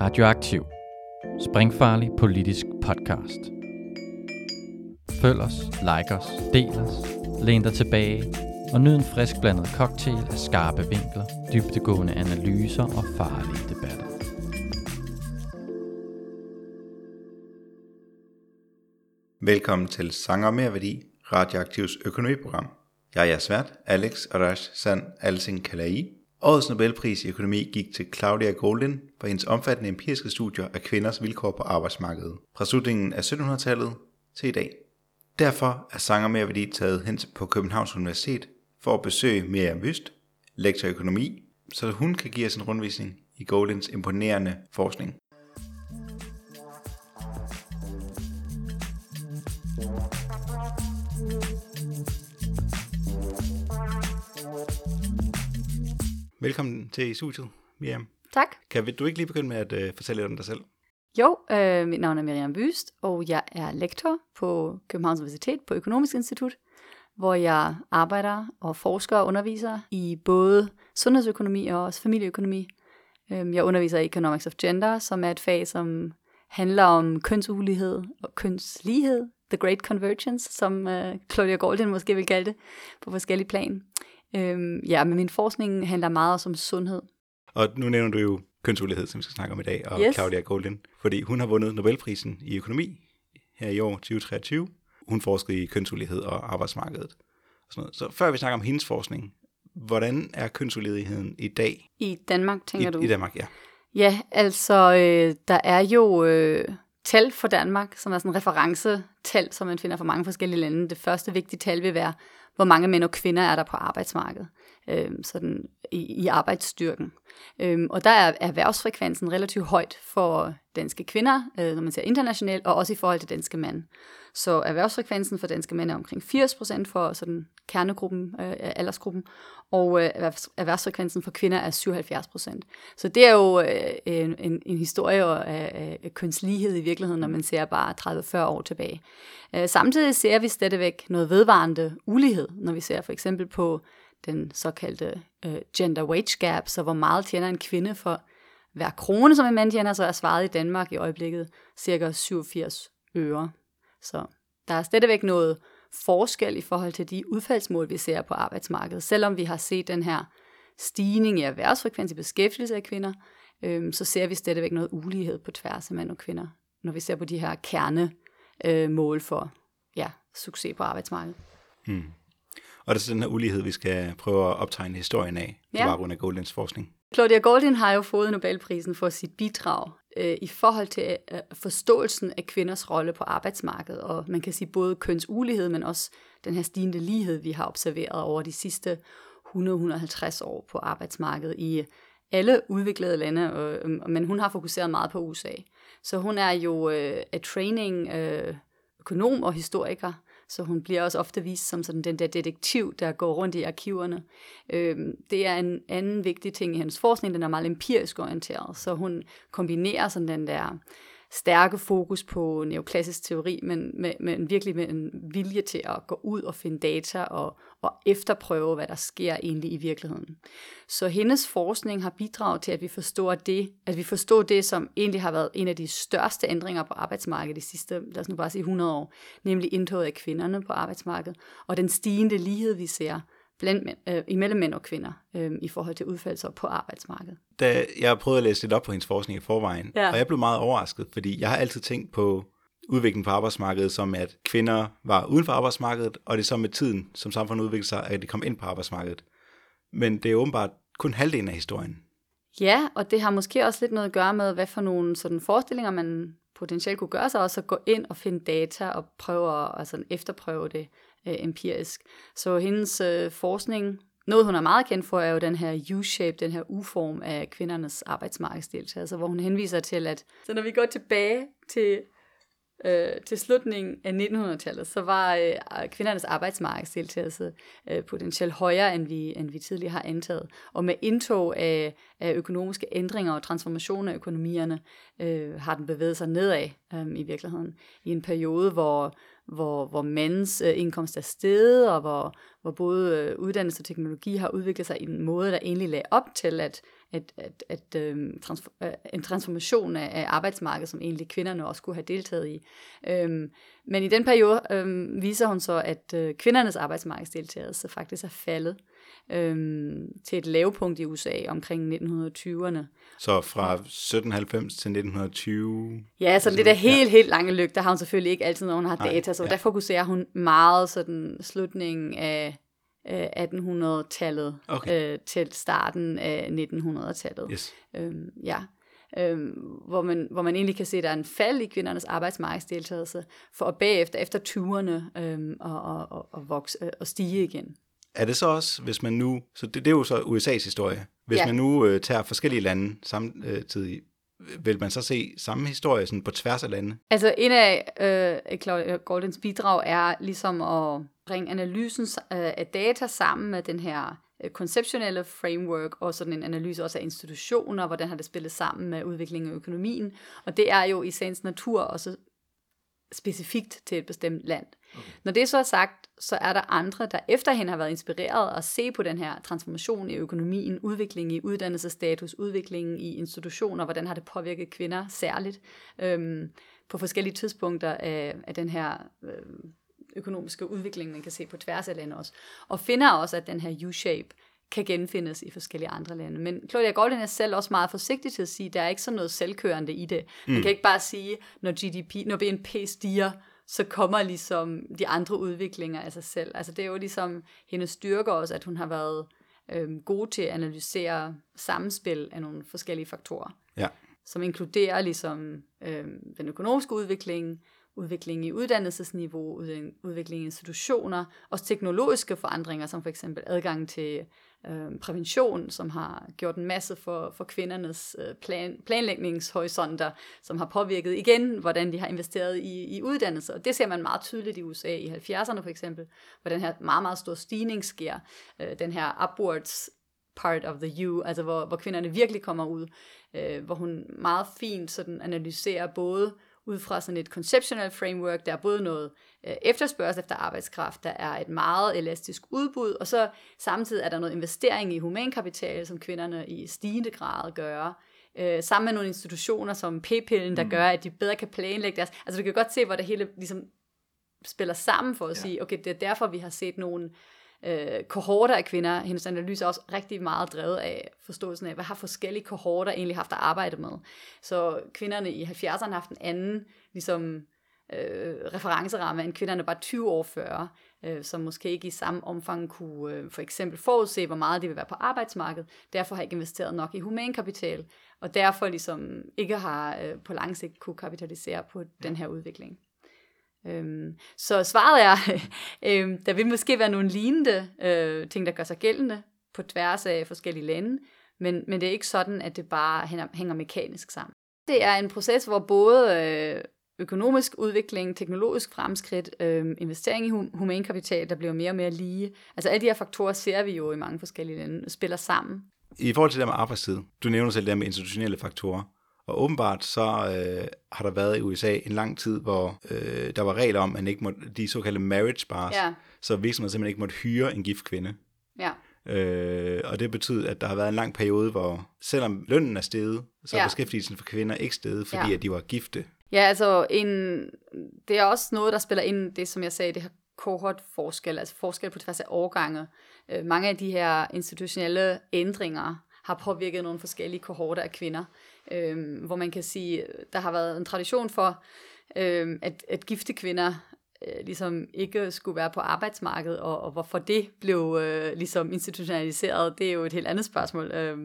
[0.00, 0.62] Radioaktiv.
[1.40, 3.40] Springfarlig politisk podcast.
[5.22, 5.52] Følg os,
[5.90, 6.94] like os, del os,
[7.42, 8.34] læn dig tilbage
[8.72, 14.06] og nyd en frisk blandet cocktail af skarpe vinkler, dybtegående analyser og farlige debatter.
[19.40, 22.66] Velkommen til Sanger Mere Værdi, Radioaktivs økonomiprogram.
[23.14, 26.19] Jeg er jeres vært, Alex Arash San Alsing Kalai.
[26.42, 31.22] Årets Nobelpris i økonomi gik til Claudia Goldin for hendes omfattende empiriske studier af kvinders
[31.22, 33.92] vilkår på arbejdsmarkedet, fra slutningen af 1700-tallet
[34.36, 34.74] til i dag.
[35.38, 38.48] Derfor er Sanger Mere Værdi taget hen på Københavns Universitet
[38.82, 40.12] for at besøge Miriam Vyst,
[40.54, 41.42] lektor i økonomi,
[41.74, 45.14] så hun kan give os en rundvisning i Goldins imponerende forskning.
[56.42, 58.08] Velkommen til i studiet, Miriam.
[58.32, 58.56] Tak.
[58.70, 60.60] Kan du ikke lige begynde med at uh, fortælle lidt om dig selv?
[61.18, 65.74] Jo, øh, mit navn er Miriam Byst, og jeg er lektor på Københavns Universitet på
[65.74, 66.56] Økonomisk Institut,
[67.16, 72.68] hvor jeg arbejder og forsker og underviser i både sundhedsøkonomi og også familieøkonomi.
[73.32, 76.12] Øh, jeg underviser i Economics of Gender, som er et fag, som
[76.48, 82.50] handler om kønsulighed og kønslighed, The Great Convergence, som øh, Claudia Goldin måske vil kalde
[82.50, 82.54] det,
[83.00, 83.82] på forskellige plan.
[84.36, 87.02] Øh, ja, men min forskning handler meget også om sundhed.
[87.54, 90.14] Og nu nævner du jo kønsulighed, som vi skal snakke om i dag, og Yes.
[90.14, 93.00] Claudia Goldin, fordi hun har vundet Nobelprisen i økonomi
[93.56, 94.68] her i år 2023.
[95.08, 97.16] Hun forskede i kønsulighed og arbejdsmarkedet.
[97.66, 97.96] Og sådan noget.
[97.96, 99.32] Så før vi snakker om hendes forskning,
[99.74, 103.00] hvordan er kønsuligheden i dag I Danmark, tænker i, du?
[103.00, 103.36] i Danmark?
[103.36, 103.46] Ja.
[103.94, 106.64] Ja, altså, øh, der er jo øh,
[107.04, 110.88] tal for Danmark, som er sådan en referencetal, som man finder fra mange forskellige lande.
[110.88, 112.12] Det første vigtige tal vil være,
[112.60, 114.48] hvor mange mænd og kvinder er der på arbejdsmarkedet,
[114.88, 117.12] øh, sådan i, i arbejdsstyrken.
[117.60, 122.66] Øh, og der er erhvervsfrekvensen relativt højt for danske kvinder, øh, når man ser internationalt,
[122.66, 123.82] og også i forhold til danske mænd.
[124.34, 129.24] Så erhvervsfrekvensen for danske mænd er omkring 80% for sådan kernegruppen, øh, øh, aldersgruppen,
[129.70, 130.10] og øh,
[130.56, 132.60] erhvervsfrekvensen for kvinder er 77%.
[132.96, 137.20] Så det er jo øh, en, en, en historie af, øh, øh kønslighed i virkeligheden,
[137.20, 137.94] når man ser bare
[138.44, 139.02] 30-40 år tilbage.
[139.54, 143.80] Øh, samtidig ser vi stadigvæk noget vedvarende ulighed, når vi ser for eksempel på
[144.26, 148.20] den såkaldte øh, gender wage gap, så hvor meget tjener en kvinde for
[148.74, 151.48] hver krone, som en mand tjener, så er svaret i Danmark i øjeblikket
[151.78, 153.50] cirka 87 øre.
[154.02, 154.24] Så
[154.68, 155.58] der er stadigvæk noget
[155.94, 159.02] forskel i forhold til de udfaldsmål, vi ser på arbejdsmarkedet.
[159.02, 160.24] Selvom vi har set den her
[160.78, 163.12] stigning i erhvervsfrekvens i beskæftigelse af kvinder,
[163.64, 166.46] øhm, så ser vi stadigvæk noget ulighed på tværs af mænd og kvinder,
[166.82, 168.10] når vi ser på de her kernemål
[168.64, 169.52] øh, mål for
[169.96, 171.36] ja, succes på arbejdsmarkedet.
[171.86, 172.04] Hmm.
[172.86, 175.78] Og det er så den her ulighed, vi skal prøve at optegne historien af, på
[175.78, 175.86] Ja.
[175.86, 176.94] baggrund af Goldins forskning.
[177.14, 182.32] Claudia Goldin har jo fået Nobelprisen for sit bidrag øh, i forhold til øh, forståelsen
[182.36, 186.10] af kvinders rolle på arbejdsmarkedet, og man kan sige både kønsulighed, men også
[186.44, 188.98] den her stigende lighed, vi har observeret over de sidste
[189.56, 191.84] 100-150 år på arbejdsmarkedet i
[192.32, 195.52] alle udviklede lande, øh, men hun har fokuseret meget på USA.
[196.02, 198.54] Så hun er jo øh, af training øh,
[199.00, 200.12] økonom og historiker,
[200.50, 203.62] så hun bliver også ofte vist som sådan den der detektiv, der går rundt i
[203.62, 204.22] arkiverne.
[204.72, 208.76] Øhm, det er en anden vigtig ting i hendes forskning, den er meget empirisk orienteret,
[208.76, 210.78] så hun kombinerer sådan den der
[211.32, 216.20] stærke fokus på neoklassisk teori, men, med, men virkelig med en vilje til at gå
[216.22, 220.36] ud og finde data og, og efterprøve, hvad der sker egentlig i virkeligheden.
[220.88, 224.88] Så hendes forskning har bidraget til, at vi forstår det, at vi forstår det, som
[224.96, 228.36] egentlig har været en af de største ændringer på arbejdsmarkedet de sidste, lad os nu
[228.36, 229.12] bare sige 100 år,
[229.44, 233.20] nemlig indtoget af kvinderne på arbejdsmarkedet, og den stigende lighed, vi ser
[233.58, 237.36] blandt mænd, øh, imellem mænd og kvinder øh, i forhold til udfaldelser på arbejdsmarkedet.
[237.60, 240.10] Da jeg prøvede at læse lidt op på hendes forskning i forvejen, Ja.
[240.10, 242.44] og jeg blev meget overrasket, fordi jeg har altid tænkt på
[242.88, 246.68] udvikling på arbejdsmarkedet som, at kvinder var uden for arbejdsmarkedet, og det er så med
[246.68, 249.24] tiden, som samfundet udviklede sig, at de kom ind på arbejdsmarkedet.
[249.92, 252.02] Men det er åbenbart kun halvdelen af historien.
[252.60, 255.40] Ja, og det har måske også lidt noget at gøre med, hvad for nogle sådan
[255.40, 259.62] forestillinger, man potentielt kunne gøre sig, også at gå ind og finde data og prøve
[259.64, 260.88] at altså, efterprøve det
[261.28, 262.02] øh, empirisk.
[262.36, 266.36] Så hendes øh, forskning, noget hun er meget kendt for, er jo den her U-shape,
[266.40, 270.86] den her U-form af kvindernes arbejdsmarkedsdeltagelse, hvor hun henviser til, at så når vi går
[270.86, 272.00] tilbage til
[272.84, 277.52] øh, til slutningen af 1900-tallet, så var øh, kvindernes arbejdsmarkedsdeltagelse
[277.90, 280.48] øh, potentielt højere, end vi, end vi tidligere har antaget.
[280.72, 284.80] Og med indtog af, af økonomiske ændringer og transformation af økonomierne,
[285.20, 287.74] øh, har den bevæget sig nedad øh, i virkeligheden.
[288.04, 289.14] I en periode, hvor,
[289.46, 294.36] hvor, hvor mænds øh, indkomst er steget, og hvor, hvor både øh, uddannelse og teknologi
[294.36, 296.80] har udviklet sig i en måde, der egentlig lagde op til, at,
[297.12, 301.82] at, at, at øhm, transfor, øh, en transformation af, af arbejdsmarkedet, som egentlig kvinderne også
[301.82, 302.66] kunne have deltaget i.
[303.08, 303.50] Øhm,
[303.86, 308.76] men i den periode øhm, viser hun så, at øh, kvindernes arbejdsmarkedsdeltagelse faktisk er faldet
[309.32, 312.78] øhm, til et lavpunkt i USA omkring 1920'erne.
[313.18, 316.00] Så fra 1790 til 1920?
[316.20, 318.74] Ja, så det der helt, helt lange løg, der har hun selvfølgelig ikke altid, når
[318.74, 319.48] hun har Nej, data, så ja.
[319.48, 322.58] der fokuserer hun meget sådan slutningen af
[323.08, 325.12] 1800-tallet okay.
[325.12, 327.48] øh, til starten af 1900-tallet.
[327.52, 327.72] Yes.
[327.96, 328.62] Øhm, ja.
[329.18, 329.50] Øhm,
[329.88, 333.24] hvor, man, hvor man egentlig kan se, at der er en fald i kvindernes arbejdsmarkedsdeltagelse,
[333.54, 337.76] for at bagefter, efter 20'erne, øhm, og, og, og, og, vokse, øh, og stige igen.
[338.14, 341.06] Er det så også, hvis man nu, så det, det er jo så USA's historie,
[341.26, 341.46] hvis ja.
[341.46, 344.00] man nu øh, tager forskellige lande samtidig,
[344.60, 346.96] vil man så se samme historie sådan på tværs af lande?
[347.10, 347.92] Altså en af
[348.50, 354.22] øh, Claudia Goldens bidrag er ligesom at bringe analysen af data sammen med den her
[354.44, 358.90] øh, konceptionelle framework, og sådan en analyse også af institutioner, hvordan har det spillet sammen
[358.90, 360.12] med udviklingen af økonomien.
[360.44, 362.16] Og det er jo i sagens natur også
[363.12, 364.66] specifikt til et bestemt land.
[364.94, 365.10] Okay.
[365.24, 368.56] Når det så er sagt, så er der andre, der efter hende har været inspireret
[368.56, 374.06] at se på den her transformation i økonomien, udvikling i uddannelsesstatus, udviklingen i institutioner, hvordan
[374.06, 375.60] har det påvirket kvinder særligt
[375.98, 376.50] øhm,
[376.88, 379.74] på forskellige tidspunkter af, af den her øhm,
[380.16, 382.32] økonomiske udvikling, man kan se på tværs af landet også.
[382.68, 384.28] Og finder også, at den her U-shape
[384.70, 386.40] kan genfindes i forskellige andre lande.
[386.40, 389.02] Men Claudia Goldin er selv også meget forsigtig til at sige, at der er ikke
[389.02, 390.24] sådan noget selvkørende i det.
[390.46, 390.62] Man mm.
[390.62, 393.30] kan ikke bare sige, når GDP, når BNP stiger,
[393.66, 396.52] så kommer ligesom de andre udviklinger af sig selv.
[396.54, 399.26] Altså det er jo ligesom hendes styrke også, at hun har været
[399.72, 403.56] øhm, god til at analysere samspil af nogle forskellige faktorer.
[403.76, 403.88] Ja.
[404.24, 407.62] Som inkluderer ligesom øhm, den økonomiske udvikling,
[408.00, 409.58] udvikling i uddannelsesniveau,
[410.02, 414.26] udvikling i institutioner, også teknologiske forandringer, som for eksempel adgang til
[414.66, 420.10] øh, prævention, som har gjort en masse for, for kvindernes øh, plan, planlægningshorisonter,
[420.42, 423.54] som har påvirket igen, hvordan de har investeret i, i uddannelse.
[423.54, 426.06] Og det ser man meget tydeligt i USA i 70'erne for eksempel,
[426.42, 428.18] hvor den her meget, meget stor stigning sker.
[428.60, 429.90] Øh, den her upwards
[430.36, 432.86] part of the U, altså hvor, hvor kvinderne virkelig kommer ud,
[433.34, 436.34] øh, hvor hun meget fint sådan analyserer både
[436.66, 439.10] ud fra sådan et conceptual framework, der er både noget
[439.46, 443.28] øh, efterspørgsel efter arbejdskraft, der er et meget elastisk udbud, og så
[443.58, 448.02] samtidig er der noget investering i humankapital, som kvinderne i stigende grad gør,
[448.38, 450.70] øh, sammen med nogle institutioner som p-pillen, der mm.
[450.70, 452.10] gør, at de bedre kan planlægge deres...
[452.26, 453.62] Altså du kan godt se, hvor det hele ligesom
[454.44, 455.42] spiller sammen for at ja.
[455.42, 457.10] sige, okay, det er derfor, vi har set nogle
[457.64, 459.00] øh, kohorter af kvinder.
[459.00, 463.16] Hendes analyse er også rigtig meget drevet af forståelsen af, hvad har forskellige kohorter egentlig
[463.16, 463.90] haft at arbejde med.
[464.42, 467.42] Så kvinderne i 70'erne har haft en anden ligesom,
[467.92, 472.68] øh, referenceramme end kvinderne bare 20 år før, øh, som måske ikke i samme omfang
[472.68, 475.70] kunne øh, for eksempel forudse, hvor meget de vil være på arbejdsmarkedet.
[475.92, 477.86] Derfor har ikke investeret nok i humankapital,
[478.20, 482.78] og derfor ligesom ikke har øh, på lang sigt kunne kapitalisere på den her udvikling.
[483.66, 485.16] Øhm, så svaret er,
[485.88, 489.22] øhm, der vil måske være nogle lignende øh, ting, der gør sig gældende
[489.54, 490.98] på tværs af forskellige lande,
[491.40, 494.32] men, men det er ikke sådan, at det bare hænger, hænger mekanisk sammen.
[494.68, 496.64] Det er en proces, hvor både øh,
[496.98, 502.34] økonomisk udvikling, teknologisk fremskridt, øh, investering i hum- humankapital, der bliver mere og mere lige.
[502.56, 505.62] Altså alle de her faktorer ser vi jo i mange forskellige lande, spiller sammen.
[505.98, 508.82] I forhold til det med arbejdstid, du nævner selv det med institutionelle faktorer.
[509.30, 513.42] Og åbenbart så øh, har der været i USA en lang tid, hvor øh, der
[513.42, 515.94] var regler om, at man ikke måtte, de såkaldte marriage bars, ja.
[516.20, 518.14] så virksomheder simpelthen ikke måtte hyre en gift kvinde.
[518.58, 518.70] Ja.
[519.06, 522.80] Øh, og det betyder, at der har været en lang periode, hvor selvom lønnen er
[522.80, 523.66] steget, så er ja.
[523.66, 525.34] beskæftigelsen for kvinder ikke steget, fordi ja.
[525.34, 526.04] at de var gifte.
[526.32, 527.40] Ja, altså en,
[528.08, 531.54] det er også noget, der spiller ind, det som jeg sagde, det her kohort-forskel, altså
[531.56, 532.86] forskel på tværs af årgange.
[533.28, 538.24] Øh, mange af de her institutionelle ændringer har påvirket nogle forskellige kohorter af kvinder
[538.72, 541.62] øh, hvor man kan sige, der har været en tradition for,
[542.16, 543.74] øh, at, at gifte kvinder
[544.26, 549.78] øh, ligesom ikke skulle være på arbejdsmarkedet, og, og hvorfor det blev øh, ligesom institutionaliseret,
[549.78, 550.90] det er jo et helt andet spørgsmål.
[550.92, 551.18] Øh,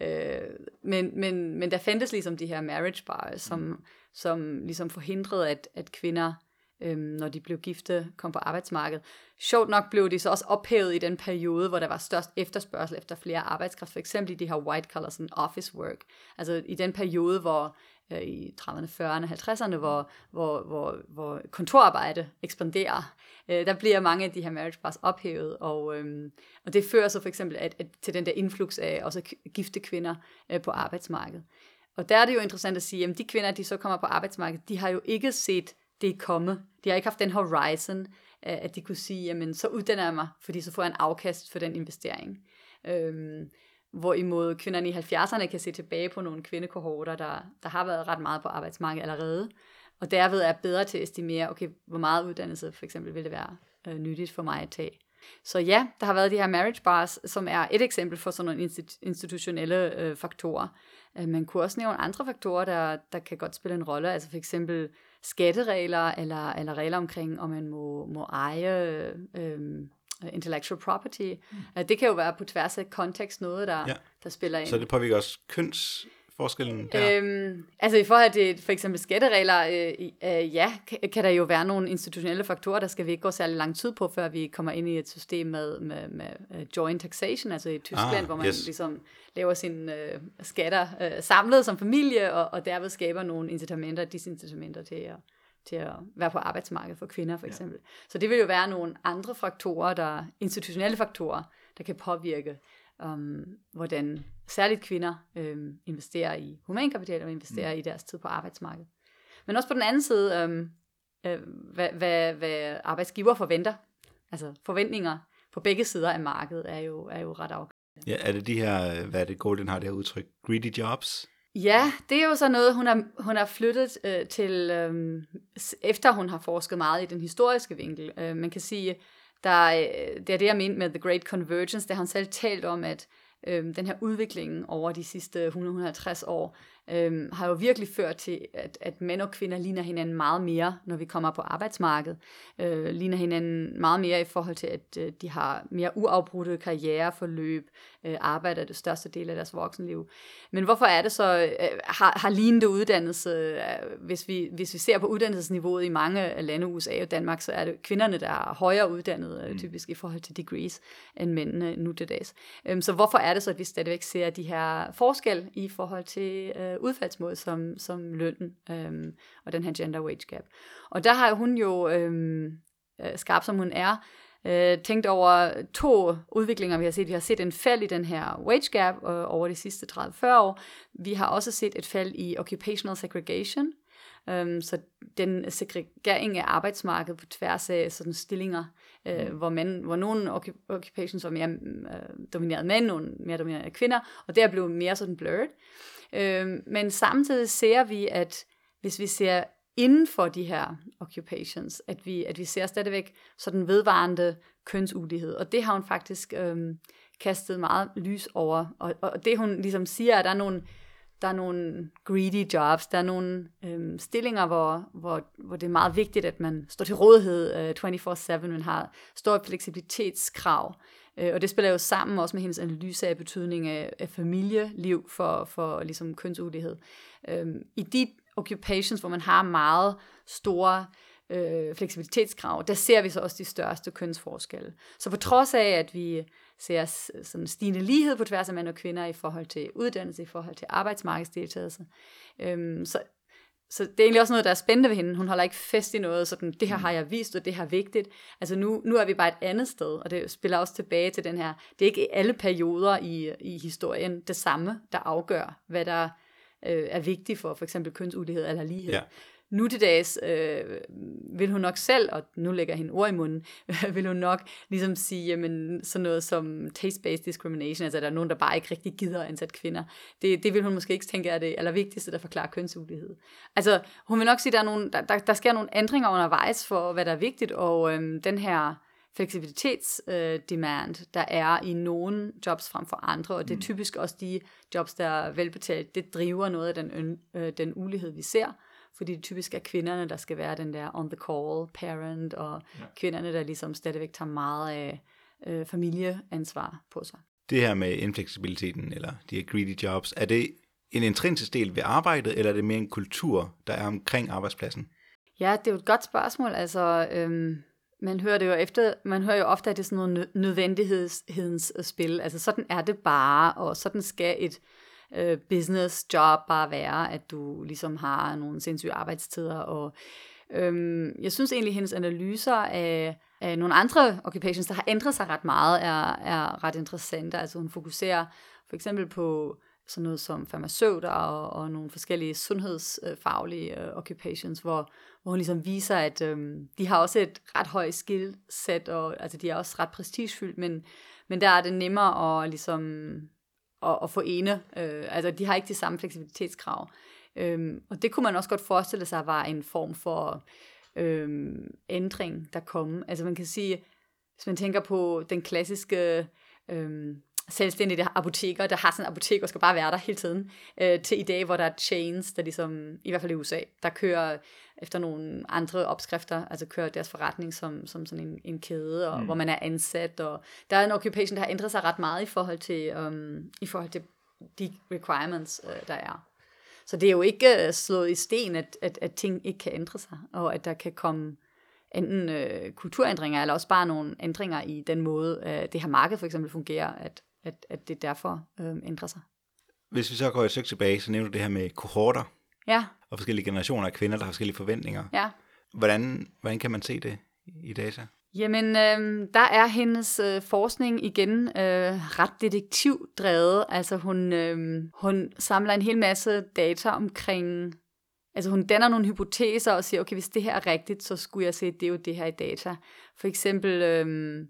[0.00, 0.40] øh,
[0.82, 3.76] men, men, men der fandtes ligesom de her marriage bars, som, mm.
[4.14, 6.32] som ligesom forhindrede, at, at kvinder
[6.80, 9.04] øhm, når de blev gifte, kom på arbejdsmarkedet.
[9.38, 12.98] Sjovt nok blev de så også ophævet i den periode, hvor der var størst efterspørgsel
[12.98, 16.00] efter flere arbejdskraft, for eksempel i de her white collar, sådan office work.
[16.38, 17.76] Altså i den periode, hvor
[18.12, 23.14] øh, i 30'erne, 40'erne, 50'erne, hvor, hvor, hvor, hvor kontorarbejde ekspanderer,
[23.48, 26.30] øh, der bliver mange af de her marriage bars ophævet, og, øh,
[26.66, 29.22] og det fører så for eksempel at, at, til den der influx af også
[29.54, 30.14] gifte kvinder
[30.50, 31.44] øh, på arbejdsmarkedet.
[31.96, 34.06] Og der er det jo interessant at sige, at de kvinder, de så kommer på
[34.06, 36.62] arbejdsmarkedet, de har jo ikke set det er kommet.
[36.84, 38.06] De har ikke haft den horizon, øh,
[38.42, 41.52] at de kunne sige, jamen så uddanner jeg mig, fordi så får jeg en afkast
[41.52, 42.38] for den investering.
[42.86, 43.50] Øhm,
[43.94, 48.20] Hvorimod kvinderne i 70'erne kan se tilbage på nogle kvindekohorter, der, der har været ret
[48.20, 49.50] meget på arbejdsmarkedet allerede,
[50.00, 53.32] og derved er bedre til at estimere, okay, hvor meget uddannelse for eksempel vil det
[53.32, 53.56] være
[53.88, 54.98] øh, nyttigt for mig at tage.
[55.44, 58.46] Så ja, der har været de her marriage bars, som er et eksempel for sådan
[58.46, 58.70] nogle
[59.02, 60.68] institutionelle øh, faktorer.
[61.18, 64.30] Øh, man kunne også nævne andre faktorer, der, der kan godt spille en rolle, altså
[64.30, 64.88] for eksempel
[65.24, 69.82] skatteregler, eller, eller regler omkring, om man må, må eje øh,
[70.32, 71.34] intellectual property.
[71.76, 71.86] Mm.
[71.86, 73.94] Det kan jo være på tværs af kontekst noget, der, ja.
[74.24, 74.68] der spiller ind.
[74.68, 77.18] Så det påvirker også køns forskellen der?
[77.18, 81.44] Øhm, altså i forhold til for eksempel skatteregler, øh, øh, ja, kan, kan der jo
[81.44, 84.46] være nogle institutionelle faktorer, der skal vi ikke gå særlig lang tid på, før vi
[84.46, 88.24] kommer ind i et system med, med, med uh, joint taxation, altså i Tyskland, ah,
[88.24, 88.64] hvor man yes.
[88.64, 89.00] ligesom
[89.36, 94.82] laver sine øh, skatter øh, samlet som familie, og, og derved skaber nogle incitamenter, disincitamenter
[94.82, 95.16] til at,
[95.66, 97.78] til at være på arbejdsmarkedet for kvinder for eksempel.
[97.82, 97.88] Ja.
[98.08, 101.42] Så det vil jo være nogle andre faktorer, der institutionelle faktorer,
[101.78, 102.58] der kan påvirke,
[103.04, 107.78] um, hvordan særligt kvinder øh, investerer i humankapital og investerer mm.
[107.78, 108.88] i deres tid på arbejdsmarkedet.
[109.46, 110.66] Men også på den anden side, øh,
[111.32, 111.40] øh,
[111.74, 113.74] hvad, hvad, hvad arbejdsgiver forventer.
[114.32, 115.18] Altså forventninger
[115.52, 117.74] på begge sider af markedet er jo, er jo ret afgørende.
[118.06, 121.28] Ja, er det de her, hvad er det Golden har det her udtryk, greedy jobs?
[121.54, 125.22] Ja, det er jo så noget, hun har, hun har flyttet øh, til, øh,
[125.82, 128.12] efter hun har forsket meget i den historiske vinkel.
[128.18, 128.96] Øh, man kan sige,
[129.44, 132.64] der, øh, det er det, jeg mente med The Great Convergence, der har selv talt
[132.64, 133.08] om, at
[133.46, 136.56] øh, den her udvikling over de sidste 150 år,
[136.90, 140.78] øh, har jo virkelig ført til, at, at mænd og kvinder ligner hinanden meget mere,
[140.86, 142.18] når vi kommer på arbejdsmarkedet.
[142.58, 147.70] Øh, ligner hinanden meget mere i forhold til, at øh, de har mere uafbrudte karriereforløb,
[148.04, 150.08] øh, arbejder det største del af deres voksenliv.
[150.50, 153.60] Men hvorfor er det så, øh, har, har lignende uddannelse, øh,
[154.00, 157.64] hvis, vi, hvis vi ser på uddannelsesniveauet i mange lande, USA og Danmark, så er
[157.64, 159.58] det kvinderne, der er højere uddannet, øh, mm.
[159.58, 160.80] typisk i forhold til degrees,
[161.16, 162.34] end mændene nu til dags.
[162.66, 166.04] Øh, så hvorfor er det så, at vi stadigvæk ser de her forskel i forhold
[166.04, 169.12] til øh, øh, udfaldsmåde som, som lønnen øh,
[169.44, 170.44] og den her gender wage gap.
[170.90, 172.46] Og der har hun jo, øhm,
[173.00, 173.96] øh, skarp som hun er,
[174.44, 177.06] øh, tænkt over to udviklinger, vi har set.
[177.06, 180.26] Vi har set en fald i den her wage gap øh, over de sidste 30-40
[180.26, 180.60] år.
[180.92, 183.72] Vi har også set et fald i occupational segregation,
[184.30, 184.78] Um, så
[185.18, 188.64] den segregering af arbejdsmarkedet på tværs af sådan stillinger,
[189.06, 189.36] uh, mm.
[189.36, 190.32] hvor, man, hvor nogle
[190.68, 194.68] occupations var mere uh, domineret af mænd, nogle mere domineret af kvinder, og der blev
[194.70, 195.48] mere sådan blurred.
[196.14, 198.44] Øh, men samtidig ser vi, at
[198.80, 199.44] hvis vi ser
[199.76, 205.34] inden for de her occupations, at vi, at vi ser stadigvæk sådan vedvarende kønsulighed.
[205.34, 206.74] Og det har hun faktisk øh,
[207.20, 208.66] kastet meget lys over.
[208.78, 210.62] Og, og det hun ligesom siger, at der er nogle,
[211.24, 215.70] der er nogle greedy jobs, der er nogle øhm, stillinger, hvor, hvor, hvor det er
[215.70, 217.54] meget vigtigt, at man står til rådighed
[217.84, 220.74] øh, 24-7, man har stort fleksibilitetskrav.
[221.18, 225.08] Øh, og det spiller jo sammen også med hendes analyse af betydning af, af familieliv
[225.08, 226.76] for, for ligesom kønsulighed.
[227.28, 230.86] Øh, I de occupations, hvor man har meget store
[231.30, 234.74] øh, fleksibilitetskrav, der ser vi så også de største kønsforskelle.
[234.98, 236.24] Så på trods af, at vi
[236.58, 236.84] ser
[237.22, 240.54] sådan stigende lighed på tværs af mænd og kvinder i forhold til uddannelse, i forhold
[240.54, 241.86] til arbejdsmarkedsdeltagelse,
[242.38, 243.02] øhm, så,
[243.70, 245.16] så det er egentlig også noget, der er spændende ved hende.
[245.16, 246.82] Hun holder ikke fest i noget, sådan, det her mm.
[246.82, 248.08] har jeg vist, og det her er vigtigt.
[248.40, 251.24] Altså nu, nu er vi bare et andet sted, og det spiller også tilbage til
[251.24, 255.84] den her, det er ikke alle perioder i, i historien det samme, der afgør, hvad
[255.84, 256.08] der
[256.66, 258.92] øh, er vigtigt for for eksempel kønsulighed eller lighed.
[258.92, 259.00] Ja
[259.54, 260.64] nu til dags øh,
[261.38, 263.44] vil hun nok selv, og nu lægger hende ord i munden,
[263.94, 268.30] vil hun nok ligesom sige, jamen sådan noget som taste-based discrimination, altså der er nogen,
[268.30, 269.84] der bare ikke rigtig gider at ansætte kvinder.
[270.22, 273.16] Det, det vil hun måske ikke tænke er det allervigtigste, der forklarer kønsulighed.
[273.56, 276.08] Altså hun vil nok sige, at der, er nogle, der, der, der sker nogle ændringer
[276.10, 278.74] undervejs for, hvad der er vigtigt, og øh, den her
[279.16, 283.62] fleksibilitetsdemand, øh, der er i nogle jobs frem for andre, og det er mm.
[283.62, 284.40] typisk også de
[284.74, 288.52] jobs, der er velbetalt, det driver noget af den, øh, den ulighed, vi ser
[288.96, 292.62] fordi det typisk er kvinderne, der skal være den der on the call parent, og
[292.78, 292.84] ja.
[292.96, 295.00] kvinderne, der ligesom stadigvæk tager meget af
[295.46, 297.18] øh, familieansvar på sig.
[297.50, 300.50] Det her med infleksibiliteten, eller de her greedy jobs, er det
[300.90, 304.88] en intrinsisk del ved arbejdet, eller er det mere en kultur, der er omkring arbejdspladsen?
[305.40, 306.50] Ja, det er jo et godt spørgsmål.
[306.50, 307.62] Altså, øhm,
[308.02, 311.72] man hører det jo efter, man hører jo ofte, at det er sådan noget nødvendighedens
[311.82, 312.20] spil.
[312.20, 314.83] Altså sådan er det bare, og sådan skal et øh,
[315.16, 319.56] Øh, business job bare være, at du ligesom har nogle sindssyge arbejdstider.
[319.56, 319.92] Og
[320.50, 325.14] øhm, jeg synes egentlig, at hendes analyser af, af nogle andre occupations, der har ændret
[325.14, 327.38] sig ret meget, er, er ret interessante.
[327.38, 328.26] Altså hun fokuserer
[328.68, 329.56] for eksempel på
[329.86, 334.90] sådan noget som farmaceuter og, og nogle forskellige sundhedsfaglige uh, occupations, hvor,
[335.22, 339.38] hvor hun ligesom viser, at um, de har også et ret højt skillset, og altså
[339.38, 340.84] de er også ret prestigefyldt, men,
[341.28, 343.14] men der er det nemmere at ligesom
[343.84, 344.62] at, at forene.
[344.76, 346.88] Øh, altså, de har ikke de samme fleksibilitetskrav.
[347.36, 350.44] Øhm, og det kunne man også godt forestille sig var en form for
[350.96, 353.02] øhm, ændring, der kom.
[353.08, 353.84] Altså man kan sige,
[354.34, 356.28] hvis man tænker på den klassiske
[356.68, 360.50] øhm, selvstændige apoteker, der har sådan en apotek og skal bare være der hele tiden,
[360.80, 363.60] øh, til i dag, hvor der er chains, der ligesom, i hvert fald i USA,
[363.82, 364.38] der kører
[364.78, 369.20] efter nogle andre opskrifter, altså kører deres forretning som, som sådan en, en kæde, og
[369.20, 369.24] mm.
[369.24, 372.22] hvor man er ansat, og der er en occupation, der har ændret sig ret meget
[372.22, 374.02] i forhold til, um, i forhold til
[374.58, 376.26] de requirements, øh, der er.
[376.86, 379.72] Så det er jo ikke øh, slået i sten, at, at, at ting ikke kan
[379.74, 381.36] ændre sig, og at der kan komme
[381.94, 386.18] enten øh, kulturændringer, eller også bare nogle ændringer i den måde, øh, det her marked
[386.18, 389.20] for eksempel fungerer, at, at, at det derfor øh, ændrer sig.
[389.90, 392.24] Hvis vi så går et stykke tilbage, så nævner du det her med kohorter.
[392.66, 392.84] Ja.
[393.10, 395.04] Og forskellige generationer af kvinder, der har forskellige forventninger.
[395.12, 395.30] Ja.
[395.74, 397.18] Hvordan, hvordan kan man se det
[397.64, 398.06] i data?
[398.34, 403.64] Jamen, øh, der er hendes øh, forskning igen øh, ret detektivdrevet.
[403.68, 407.74] Altså hun, øh, hun samler en hel masse data omkring,
[408.34, 411.44] altså hun danner nogle hypoteser og siger, okay, hvis det her er rigtigt, så skulle
[411.44, 412.76] jeg se, det jo det her i data.
[413.18, 414.46] For eksempel øh,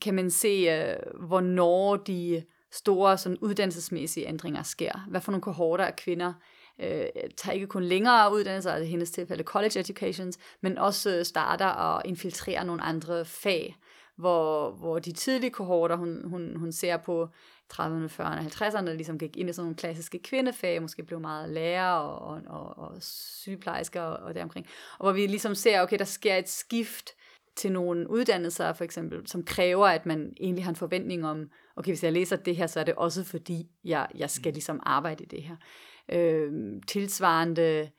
[0.00, 5.06] kan man se, øh, hvornår de store sådan, uddannelsesmæssige ændringer sker.
[5.08, 6.32] Hvad for nogle kohorter af kvinder
[6.80, 11.24] øh, tager ikke kun længere uddannelser, altså i hendes tilfælde college educations, men også øh,
[11.24, 13.76] starter og infiltrerer nogle andre fag,
[14.16, 17.28] hvor, hvor de tidlige kohorter, hun, hun, hun ser på
[17.72, 21.92] 30'erne, 40'erne, 50'erne, ligesom gik ind i sådan nogle klassiske kvindefag, måske blev meget lærer
[21.92, 24.66] og, og, og sygeplejersker og, og deromkring.
[24.98, 27.10] Og hvor vi ligesom ser, okay, der sker et skift
[27.58, 31.90] til nogle uddannelser, for eksempel, som kræver, at man egentlig har en forventning om, okay,
[31.90, 35.24] hvis jeg læser det her, så er det også fordi, jeg, jeg skal ligesom arbejde
[35.24, 35.56] i det her.
[36.12, 36.52] Øh,
[36.86, 37.90] tilsvarende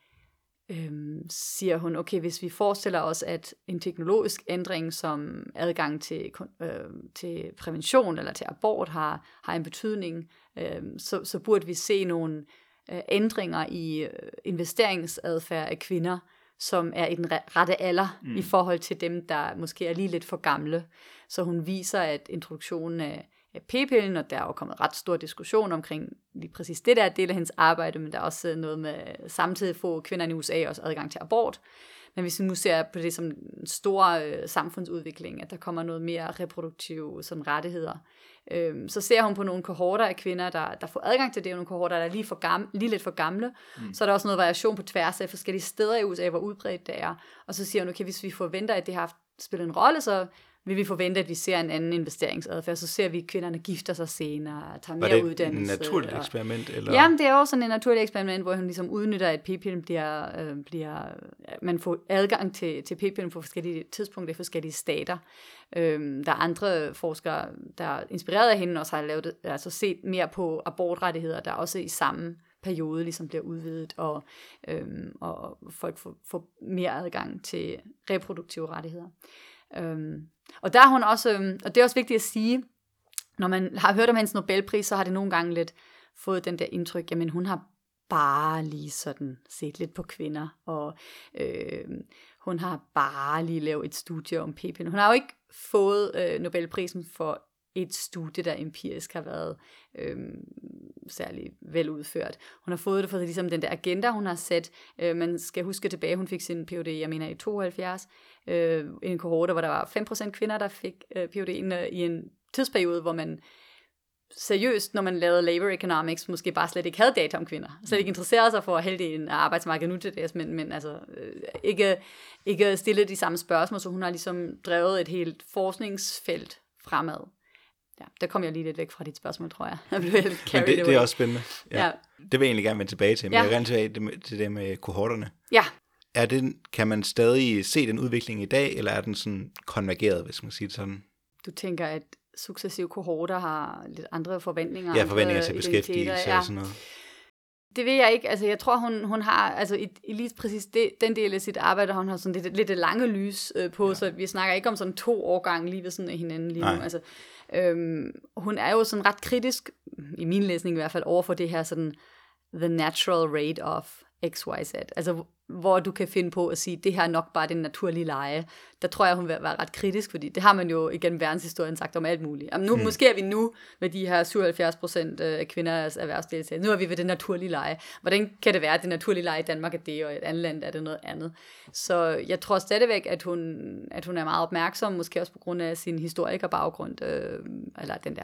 [0.70, 0.92] øh,
[1.30, 6.70] siger hun, okay, hvis vi forestiller os, at en teknologisk ændring som adgang til, øh,
[7.16, 12.05] til prævention eller til abort har, har en betydning, øh, så, så burde vi se
[12.05, 12.46] nogle
[12.92, 16.20] øh, ændringer i øh, investeringsadfærd af kvinder,
[16.59, 18.37] som er i den rette alder mm.
[18.37, 20.85] i forhold til dem, der måske er lige lidt for gamle.
[21.29, 23.27] Så hun viser, at introduktionen af
[23.67, 27.29] p-pillen, og der er jo kommet ret stor diskussion omkring lige præcis det der del
[27.29, 28.95] af hendes arbejde, men der er også noget med
[29.27, 31.61] samtidig få kvinder i USA også adgang til abort.
[32.15, 35.83] Men hvis vi nu ser på det som en stor øh, samfundsudvikling, at der kommer
[35.83, 37.93] noget mere reproduktive sådan rettigheder,
[38.51, 41.51] øh, så ser hun på nogle kohorter af kvinder, der, der får adgang til det,
[41.53, 43.51] og nogle kohorter, der er lige, for gamle, lige lidt for gamle.
[43.77, 43.93] Mm.
[43.93, 46.87] Så er der også noget variation på tværs af forskellige steder i USA, hvor udbredt
[46.87, 47.15] det er.
[47.48, 50.25] Og så siger hun, okay, hvis vi forventer, at det har spillet en rolle, så
[50.65, 52.75] vil vi forvente, at vi ser en anden investeringsadfærd.
[52.75, 55.72] Så ser vi, at kvinderne gifter sig senere, tager mere uddannelse.
[55.72, 56.69] Var det et naturligt eksperiment?
[56.69, 56.93] Eller?
[56.93, 60.39] Jamen, det er også sådan et naturligt eksperiment, hvor hun ligesom udnytter, at p-pillen bliver,
[60.41, 61.01] øh, bliver,
[61.61, 65.17] man får adgang til, til p-pillen på forskellige tidspunkter i forskellige stater.
[65.75, 70.00] Øhm, der er andre forskere, der er inspireret af hende, også har lavet, altså set
[70.03, 74.24] mere på abortrettigheder, der også i samme periode ligesom bliver udvidet, og,
[74.67, 77.77] øhm, og folk får, får mere adgang til
[78.09, 79.07] reproduktive rettigheder.
[79.77, 80.29] Øhm,
[80.62, 82.64] og der er hun også, øhm, og det er også vigtigt at sige,
[83.38, 85.74] når man har hørt om hendes Nobelpris, så har det nogle gange lidt
[86.16, 87.66] fået den der indtryk, jamen hun har
[88.10, 90.98] bare lige sådan set lidt på kvinder, og
[91.40, 91.86] øh,
[92.40, 96.40] hun har bare lige lavet et studie om p Hun har jo ikke fået øh,
[96.40, 99.58] Nobelprisen for et studie, der empirisk har været
[99.96, 100.18] øh,
[101.08, 102.38] særlig veludført.
[102.66, 104.72] Hun har fået det for ligesom den der agenda, hun har sat.
[105.00, 108.08] Øh, man skal huske tilbage, hun fik sin PhD, jeg mener i 72,
[108.48, 109.92] øh, en kohorte, hvor der var
[110.27, 113.40] 5% kvinder, der fik øh, PhD'en øh, i en tidsperiode, hvor man
[114.38, 117.79] seriøst, når man lavede labor economics, måske bare slet ikke havde data om kvinder.
[117.86, 121.42] Slet ikke interesserede sig for halvdelen af arbejdsmarkedet nu til det, men, men altså øh,
[121.64, 121.98] ikke,
[122.46, 127.27] ikke stille de samme spørgsmål, så hun har ligesom drevet et helt forskningsfelt fremad.
[128.00, 129.77] Ja, der kom jeg lige lidt væk fra dit spørgsmål, tror jeg.
[129.92, 131.42] jeg blev helt men det, det er også spændende.
[131.72, 131.85] Ja.
[131.85, 131.92] ja.
[132.31, 133.38] Det vil jeg egentlig gerne vende tilbage til, men ja.
[133.38, 135.31] jeg vil gerne tilbage til det med kohorterne.
[135.51, 135.64] Ja,
[136.14, 140.25] er det, kan man stadig se den udvikling i dag, eller er den sådan konvergeret,
[140.25, 141.03] hvis man siger det sådan?
[141.46, 142.03] Du tænker, at
[142.38, 144.96] successive kohorter har lidt andre forventninger?
[144.96, 146.38] Ja, forventninger til beskæftigelse ja.
[146.38, 146.72] og sådan noget.
[147.75, 148.29] Det ved jeg ikke.
[148.29, 151.42] Altså, jeg tror, hun, hun har, altså i, i lige præcis det, den del af
[151.42, 153.94] sit arbejde, hun har sådan lidt, lidt lange lys øh, på, ja.
[153.94, 156.72] så vi snakker ikke om sådan to årgange lige ved sådan af hinanden lige nu.
[156.72, 156.84] Nej.
[156.84, 157.00] Altså,
[157.53, 159.70] øhm, hun er jo sådan ret kritisk,
[160.18, 161.94] i min læsning i hvert fald, over for det her sådan,
[162.53, 164.74] the natural rate of XYZ.
[164.74, 168.05] Altså, hvor du kan finde på at sige, det her er nok bare den naturlige
[168.05, 168.46] leje.
[168.82, 171.75] Der tror jeg, hun vil være ret kritisk, fordi det har man jo igennem verdenshistorien
[171.75, 172.50] sagt om alt muligt.
[172.51, 172.84] Jamen nu, mm.
[172.84, 176.68] Måske er vi nu med de her 77 procent af kvinders erhvervsdeltagelse.
[176.68, 177.77] Nu er vi ved det naturlige leje.
[178.01, 180.24] Hvordan kan det være, at det naturlige leje i Danmark er det, og i et
[180.24, 181.34] andet land er det noget andet?
[181.74, 183.60] Så jeg tror stadigvæk, at hun,
[183.92, 187.40] at hun er meget opmærksom, måske også på grund af sin historikerbaggrund, øh,
[187.82, 188.24] eller den der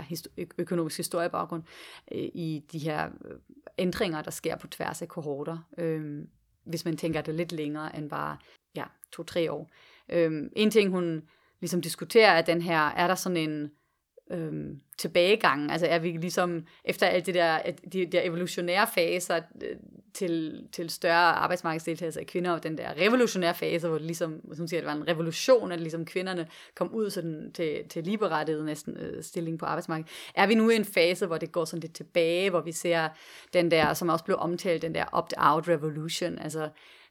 [0.58, 1.64] økonomiske historiebaggrund,
[2.12, 3.32] øh, i de her øh,
[3.78, 5.58] ændringer, der sker på tværs af kohorter.
[5.78, 6.26] Øh,
[6.64, 8.38] hvis man tænker det lidt længere end bare
[8.76, 9.72] ja, to-tre år.
[10.10, 11.22] Øhm, en ting, hun
[11.60, 13.72] ligesom diskuterer, er den her, er der sådan en
[14.32, 17.60] øhm, tilbagegang, altså er vi ligesom efter alt det der,
[17.94, 19.76] de der evolutionære faser øh,
[20.14, 24.68] til, til større arbejdsmarkedsdeltagelse af kvinder, og den der revolutionære fase, hvor det ligesom, som
[24.68, 28.98] siger, det var en revolution, at ligesom kvinderne kom ud sådan til, til ligeberettiget næsten
[28.98, 30.12] øh, stilling på arbejdsmarkedet.
[30.36, 33.10] Er vi nu i en fase, hvor det går sådan lidt tilbage, hvor vi ser
[33.54, 36.70] den der, som også blev omtalt, den der opt-out revolution, altså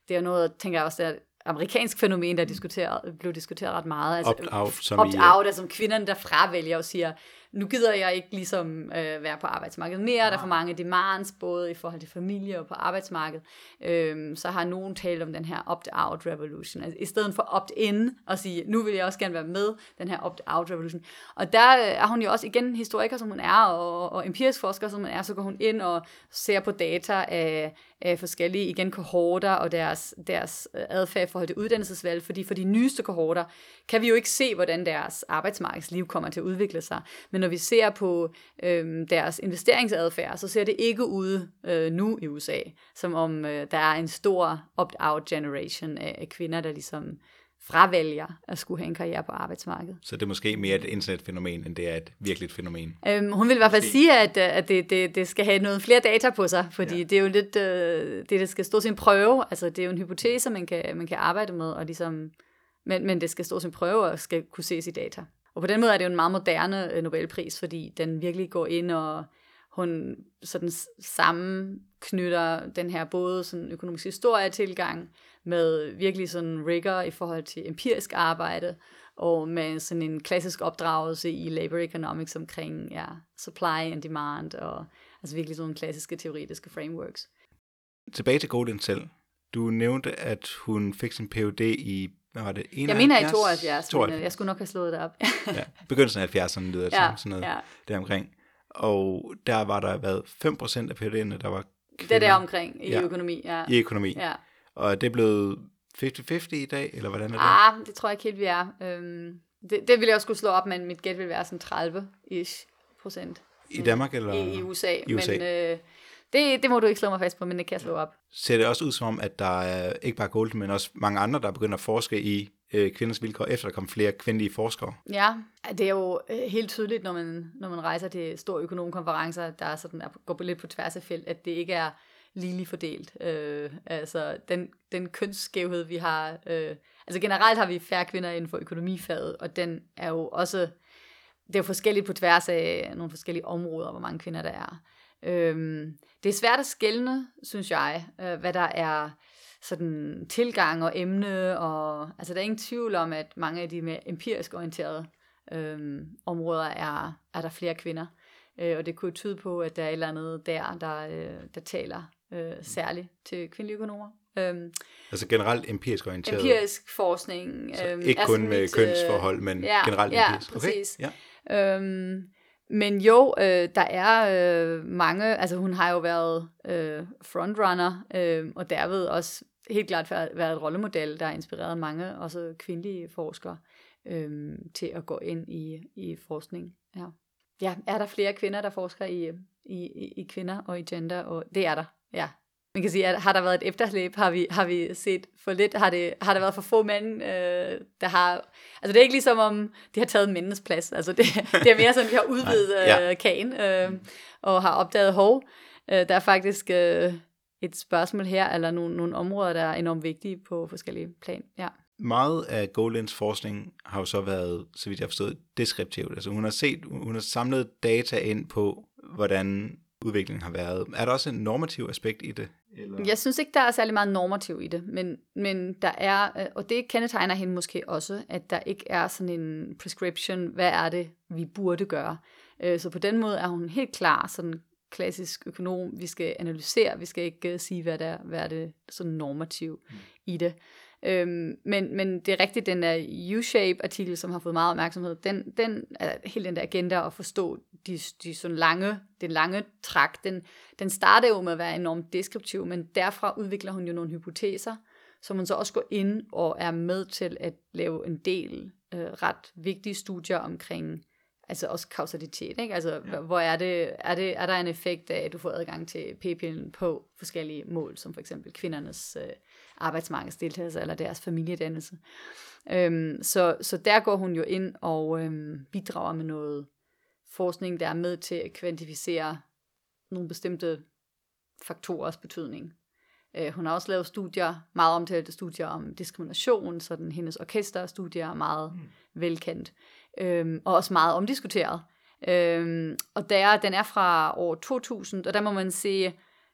[0.08, 4.16] det er noget, tænker jeg også, der amerikansk fænomen, der diskuteret, blev diskuteret ret meget.
[4.16, 7.12] Altså, opt-out, som opt-out, altså kvinderne, der fravælger og siger,
[7.54, 11.34] nu gider jeg ikke ligesom øh, være på arbejdsmarkedet mere, der er for mange demands,
[11.40, 13.46] både i forhold til familie og på arbejdsmarkedet.
[13.84, 18.10] Øhm, så har nogen talt om den her opt-out revolution, altså i stedet for opt-in,
[18.26, 21.04] og sige, nu vil jeg også gerne være med, den her opt-out revolution.
[21.34, 24.60] Og der øh, er hun jo også igen historiker, som hun er, og, og empirisk
[24.60, 27.74] forsker, som hun er, så går hun ind og ser på data af,
[28.06, 32.54] øh, forskellige, igen, kohorter og deres, deres øh, adfærd i forhold til uddannelsesvalg, fordi for
[32.54, 33.44] de nyeste kohorter
[33.88, 37.00] kan vi jo ikke se, hvordan deres arbejdsmarkedsliv kommer til at udvikle sig.
[37.30, 42.18] Men når vi ser på øh, deres investeringsadfærd, så ser det ikke ud øh, nu
[42.22, 42.60] i USA,
[42.94, 47.18] som om øh, der er en stor opt-out generation af, af kvinder, der ligesom
[47.66, 49.96] fravælger at skulle have en karriere på arbejdsmarkedet.
[50.02, 52.98] Så det er måske mere et internetfænomen, end det er et virkeligt fænomen?
[53.08, 55.82] Øhm, hun vil i hvert fald sige, at, at det, det, det skal have noget
[55.82, 57.02] flere data på sig, fordi ja.
[57.02, 59.90] det er jo lidt, øh, det, det skal stå sin prøve, altså det er jo
[59.90, 62.30] en hypotese, man kan, man kan arbejde med, og ligesom,
[62.86, 65.24] men, men det skal stå sin prøve og skal kunne ses i data.
[65.54, 68.50] Og på den måde er det jo en meget moderne øh, Nobelpris, fordi den virkelig
[68.50, 69.24] går ind og
[69.74, 75.10] hun sådan sammenknytter den her både sådan økonomisk historietilgang
[75.44, 78.76] med virkelig sådan rigor i forhold til empirisk arbejde,
[79.16, 83.06] og med sådan en klassisk opdragelse i labor economics omkring ja,
[83.38, 84.84] supply and demand, og
[85.22, 87.28] altså virkelig sådan nogle klassiske teoretiske frameworks.
[88.12, 89.08] Tilbage til Golden selv.
[89.54, 91.60] Du nævnte, at hun fik sin Ph.D.
[91.60, 92.66] i hvad var det?
[92.72, 92.88] 71?
[92.88, 94.10] Jeg mener i 72, 72.
[94.10, 95.16] Men, øh, jeg skulle nok have slået det op.
[95.46, 97.56] ja, begyndelsen af 70'erne lyder det ja, sådan noget ja.
[97.88, 98.34] deromkring.
[98.74, 101.64] Og der var der været 5% af PhD'erne, der var
[101.98, 102.14] kvinder.
[102.14, 103.64] Det der omkring i ja, økonomi, ja.
[103.68, 104.14] I økonomi.
[104.18, 104.32] Ja.
[104.74, 105.58] Og det er blevet
[105.98, 107.40] 50-50 i dag, eller hvordan er det?
[107.40, 108.66] Ah, det tror jeg ikke helt, vi er.
[108.82, 111.60] Øhm, det, det ville jeg også skulle slå op, men mit gæt vil være sådan
[111.64, 112.66] 30-ish
[113.02, 113.42] procent.
[113.70, 114.32] I Danmark, eller?
[114.32, 114.96] I, i USA.
[115.06, 115.32] I USA.
[115.32, 115.78] Men, øh,
[116.34, 118.14] det, det må du ikke slå mig fast på, men det kan jeg slå op.
[118.32, 121.20] Ser det også ud som om, at der er ikke bare Golden, men også mange
[121.20, 124.94] andre, der begynder at forske i øh, kvinders vilkår, efter der kom flere kvindelige forskere?
[125.12, 125.34] Ja,
[125.70, 129.66] det er jo øh, helt tydeligt, når man, når man rejser til store økonomkonferencer, der
[129.66, 131.90] er sådan, går lidt på tværs af felt, at det ikke er
[132.34, 133.12] ligeligt fordelt.
[133.20, 136.38] Øh, altså den, den kønsskævhed, vi har.
[136.46, 140.58] Øh, altså generelt har vi færre kvinder inden for økonomifaget, og den er jo også,
[141.46, 144.80] det er jo forskelligt på tværs af nogle forskellige områder, hvor mange kvinder der er.
[145.24, 149.10] Øhm, det er svært at skælne, synes jeg, øh, hvad der er
[149.62, 153.82] sådan tilgang og emne, og altså der er ingen tvivl om, at mange af de
[153.82, 155.06] mere empirisk orienterede
[155.52, 158.06] øhm, områder er, er der flere kvinder.
[158.60, 161.40] Øh, og det kunne tyde på, at der er et eller andet der, der, øh,
[161.54, 164.08] der taler øh, særligt til kvindelige økonomer.
[164.38, 164.72] Øhm,
[165.12, 166.40] altså generelt empirisk orienteret?
[166.40, 167.76] Empirisk forskning.
[167.76, 170.52] Så øhm, ikke kun med mit, kønsforhold, men ja, generelt ja, empirisk?
[170.52, 170.98] Præcis.
[170.98, 171.10] Okay,
[171.50, 172.28] ja, øhm,
[172.68, 174.26] men jo, øh, der er
[174.76, 180.10] øh, mange, altså hun har jo været øh, frontrunner, øh, og derved også helt klart
[180.10, 183.58] været et rollemodel, der har inspireret mange, også kvindelige forskere,
[184.06, 186.76] øh, til at gå ind i, i forskning.
[186.96, 187.06] Ja.
[187.60, 189.32] ja, er der flere kvinder, der forsker i,
[189.64, 191.22] i, i kvinder og i gender?
[191.22, 192.28] Og det er der, ja.
[192.74, 195.52] Man kan sige, at har der været et efterslæb, har vi, har vi set for
[195.52, 198.32] lidt, har, det, har der været for få mænd, øh, der har,
[198.82, 201.76] altså det er ikke ligesom om, de har taget mændenes plads, altså det, det er
[201.76, 203.14] mere sådan, vi har udvidet øh, ja.
[203.14, 203.92] kagen, øh,
[204.42, 205.42] og har opdaget, hov,
[205.90, 207.14] øh, der er faktisk øh,
[207.62, 211.68] et spørgsmål her, eller nogle, nogle områder, der er enormt vigtige på forskellige plan, ja.
[211.98, 216.12] Meget af Golins forskning har jo så været, så vidt jeg har forstået, deskriptivt.
[216.12, 218.84] Altså hun har set, hun har samlet data ind på,
[219.14, 220.86] hvordan udviklingen har været.
[220.96, 222.48] Er der også en normativ aspekt i det?
[222.76, 222.98] Eller?
[223.06, 226.46] Jeg synes ikke, der er særlig meget normativ i det, men, men der er, øh,
[226.54, 230.88] og det kendetegner hende måske også, at der ikke er sådan en prescription, hvad er
[230.88, 232.16] det, vi burde gøre.
[232.60, 234.60] Øh, så på den måde er hun helt klar sådan
[234.90, 236.00] klassisk økonom.
[236.00, 239.12] Vi skal analysere, vi skal ikke uh, sige, hvad det er, hvad er det sådan
[239.12, 239.96] normativ mm.
[240.26, 240.54] i det.
[241.04, 243.06] Øhm, men, men det er rigtigt, den der
[243.36, 247.58] U-shape-artikel, som har fået meget opmærksomhed, den, den er helt den der agenda at forstå
[247.86, 250.42] de, de sådan lange, den lange træk, den,
[250.78, 254.76] den starter jo med at være enormt deskriptiv, men derfra udvikler hun jo nogle hypoteser,
[255.22, 259.00] som hun så også går ind og er med til at lave en del øh,
[259.00, 261.04] ret vigtige studier omkring
[261.48, 262.74] altså også kausalitet, ikke?
[262.74, 263.20] Altså, ja.
[263.20, 266.14] hvor er det, er det, er der en effekt af, at du får adgang til
[266.20, 269.32] p-pillen på forskellige mål, som for eksempel kvindernes øh,
[269.76, 271.96] arbejdsmarkedsdeltagelse eller deres familiedannelse.
[272.70, 276.66] Øhm, så, så der går hun jo ind og øhm, bidrager med noget
[277.36, 279.38] forskning, der er med til at kvantificere
[280.10, 280.82] nogle bestemte
[281.62, 282.74] faktorers betydning.
[283.36, 288.30] Øh, hun har også lavet studier, meget omtalte studier om diskrimination, så den, hendes orkesterstudier
[288.30, 288.80] er meget mm.
[289.14, 289.72] velkendt,
[290.18, 291.82] øhm, og også meget omdiskuteret.
[292.28, 296.12] Øhm, og der, den er fra år 2000, og der må man se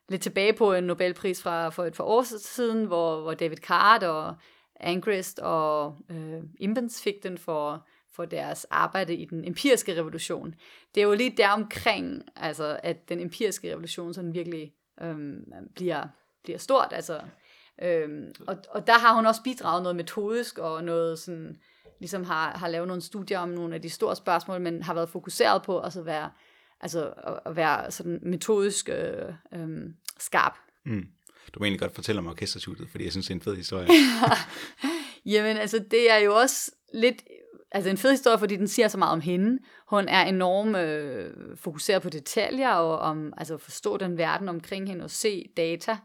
[0.09, 4.03] lidt tilbage på en Nobelpris fra for et par år siden, hvor, hvor David Card
[4.03, 4.35] og
[4.79, 10.55] Angrist og øh, Imbens fik den for, for deres arbejde i den empiriske revolution.
[10.95, 15.43] Det er jo lige der omkring, altså, at den empiriske revolution sådan virkelig øhm,
[15.75, 16.07] bliver,
[16.43, 16.87] bliver stort.
[16.91, 17.21] Altså,
[17.81, 21.57] øhm, og, og der har hun også bidraget noget metodisk og noget sådan,
[21.99, 25.09] ligesom har, har lavet nogle studier om nogle af de store spørgsmål, men har været
[25.09, 26.31] fokuseret på at være,
[26.81, 27.13] altså,
[27.45, 30.53] at være sådan metodisk øh, øh, skarp.
[30.85, 31.05] Mm.
[31.53, 33.87] Du må egentlig godt fortælle om orkesterstudiet, fordi jeg synes, det er en fed historie.
[35.33, 37.23] Jamen, altså, det er jo også lidt
[37.71, 39.59] altså en fed historie, fordi den siger så meget om hende.
[39.87, 45.03] Hun er enormt øh, fokuseret på detaljer og om altså forstå den verden omkring hende
[45.03, 45.97] og se data.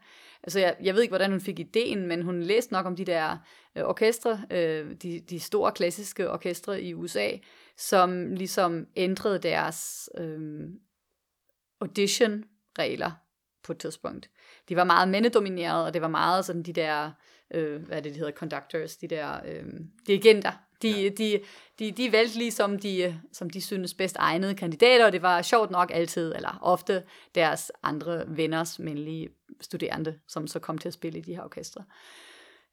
[0.43, 3.05] Altså jeg, jeg ved ikke, hvordan hun fik ideen, men hun læste nok om de
[3.05, 3.37] der
[3.77, 7.31] øh, orkestre, øh, de, de store klassiske orkestre i USA,
[7.77, 10.69] som ligesom ændrede deres øh,
[11.81, 13.11] audition-regler
[13.63, 14.31] på et tidspunkt.
[14.69, 17.11] De var meget mændedomineret, og det var meget sådan de der,
[17.55, 19.65] øh, hvad er det, de hedder, conductors, de der øh,
[20.07, 21.09] dirigenter, de, ja.
[21.09, 21.41] de,
[21.79, 25.71] de, de valgte ligesom de, som de synes bedst egnede kandidater, og det var sjovt
[25.71, 27.03] nok altid, eller ofte,
[27.35, 29.29] deres andre venners mandlige
[29.61, 31.85] studerende, som så kom til at spille i de her orkestre.